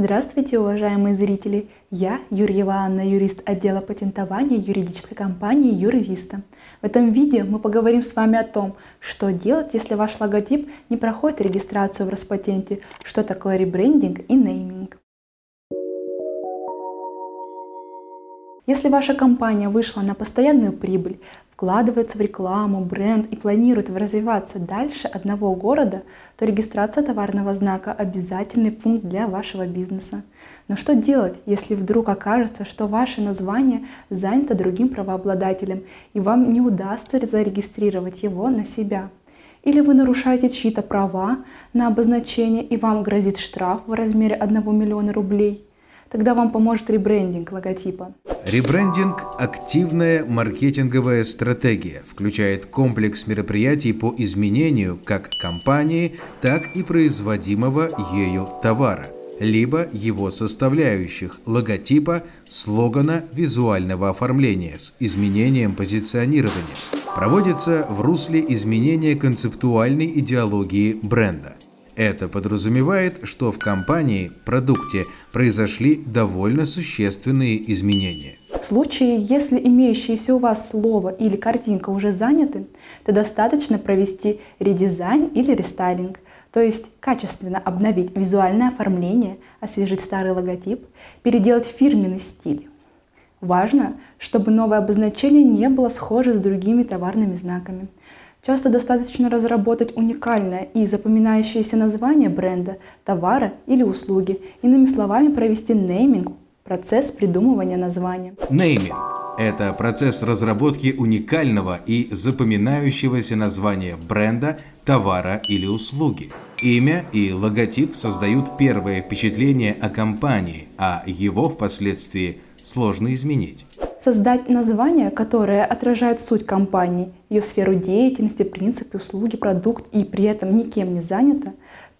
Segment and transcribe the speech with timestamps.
[0.00, 1.70] Здравствуйте, уважаемые зрители!
[1.90, 6.42] Я Юрьева Анна, юрист отдела патентования юридической компании Юрвиста.
[6.80, 10.96] В этом видео мы поговорим с вами о том, что делать, если ваш логотип не
[10.96, 14.98] проходит регистрацию в Роспатенте, что такое ребрендинг и нейминг.
[18.68, 25.08] Если ваша компания вышла на постоянную прибыль, вкладывается в рекламу, бренд и планирует развиваться дальше
[25.08, 26.02] одного города,
[26.36, 30.22] то регистрация товарного знака– обязательный пункт для вашего бизнеса.
[30.68, 36.60] Но что делать, если вдруг окажется, что ваше название занято другим правообладателем, и вам не
[36.60, 39.08] удастся зарегистрировать его на себя?
[39.62, 41.38] Или вы нарушаете чьи-то права
[41.72, 45.64] на обозначение, и вам грозит штраф в размере 1 миллиона рублей–
[46.10, 48.14] Тогда вам поможет ребрендинг логотипа.
[48.46, 58.48] Ребрендинг– активная маркетинговая стратегия, включает комплекс мероприятий по изменению как компании, так и производимого ею
[58.62, 59.06] товара,
[59.38, 66.76] либо его составляющих– логотипа, слогана, визуального оформления с изменением позиционирования.
[67.14, 71.56] Проводится в русле изменения концептуальной идеологии бренда.
[71.98, 78.38] Это подразумевает, что в компании, продукте произошли довольно существенные изменения.
[78.60, 82.68] В случае, если имеющиеся у вас слово или картинка уже заняты,
[83.04, 86.20] то достаточно провести редизайн или рестайлинг,
[86.52, 90.86] то есть качественно обновить визуальное оформление, освежить старый логотип,
[91.24, 92.68] переделать фирменный стиль.
[93.40, 97.88] Важно, чтобы новое обозначение не было схоже с другими товарными знаками.
[98.48, 106.32] Часто достаточно разработать уникальное и запоминающееся название бренда, товара или услуги, иными словами провести нейминг,
[106.64, 108.36] процесс придумывания названия.
[108.48, 108.96] Нейминг–
[109.38, 116.30] это процесс разработки уникального и запоминающегося названия бренда, товара или услуги.
[116.62, 123.66] Имя и логотип создают первое впечатление о компании, а его впоследствии сложно изменить
[124.08, 130.54] создать название, которое отражает суть компании, ее сферу деятельности, принципы, услуги, продукт и при этом
[130.54, 131.52] никем не занято,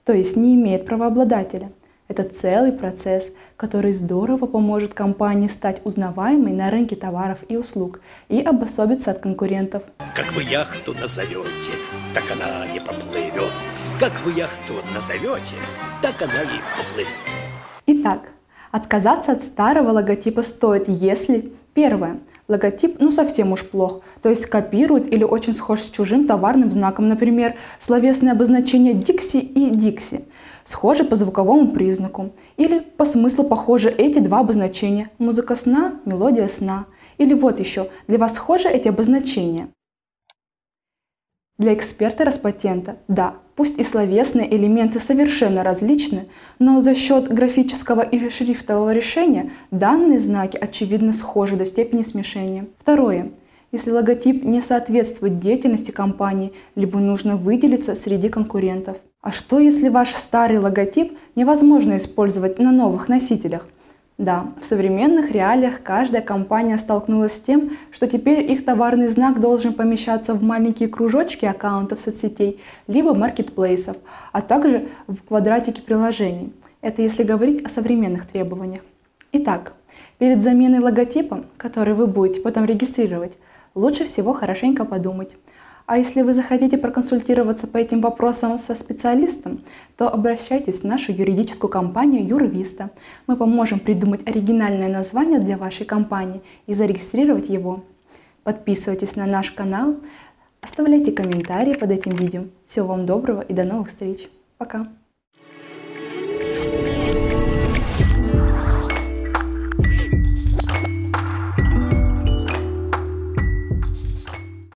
[0.06, 1.70] то есть не имеет правообладателя.
[2.08, 8.40] Это целый процесс, который здорово поможет компании стать узнаваемой на рынке товаров и услуг и
[8.40, 9.82] обособиться от конкурентов.
[10.14, 11.72] Как вы яхту назовете,
[12.14, 13.52] так она и поплывет.
[14.00, 15.56] Как вы яхту назовете,
[16.00, 17.08] так она и поплывет.
[17.84, 18.30] Итак,
[18.72, 22.18] отказаться от старого логотипа стоит, если Первое.
[22.48, 27.08] Логотип ну совсем уж плох, то есть копирует или очень схож с чужим товарным знаком,
[27.08, 30.24] например, словесное обозначение Dixie и Dixie,
[30.64, 36.86] схожи по звуковому признаку, или по смыслу похожи эти два обозначения– музыка сна, мелодия сна,
[37.16, 39.68] или вот еще, для вас схожи эти обозначения.
[41.58, 46.28] Для эксперта Роспатента, да, пусть и словесные элементы совершенно различны,
[46.60, 52.66] но за счет графического и шрифтового решения данные знаки очевидно схожи до степени смешения.
[52.78, 53.32] Второе.
[53.72, 58.98] Если логотип не соответствует деятельности компании, либо нужно выделиться среди конкурентов.
[59.22, 63.66] А что если ваш старый логотип невозможно использовать на новых носителях?
[64.18, 69.72] Да, в современных реалиях каждая компания столкнулась с тем, что теперь их товарный знак должен
[69.72, 73.96] помещаться в маленькие кружочки аккаунтов соцсетей, либо маркетплейсов,
[74.32, 76.52] а также в квадратике приложений.
[76.80, 78.82] Это если говорить о современных требованиях.
[79.30, 79.74] Итак,
[80.18, 83.34] перед заменой логотипа, который вы будете потом регистрировать,
[83.76, 85.30] лучше всего хорошенько подумать,
[85.88, 89.62] а если вы захотите проконсультироваться по этим вопросам со специалистом,
[89.96, 92.90] то обращайтесь в нашу юридическую компанию Юрвиста.
[93.26, 97.84] Мы поможем придумать оригинальное название для вашей компании и зарегистрировать его.
[98.44, 99.96] Подписывайтесь на наш канал,
[100.60, 102.44] оставляйте комментарии под этим видео.
[102.66, 104.28] Всего вам доброго и до новых встреч.
[104.58, 104.88] Пока!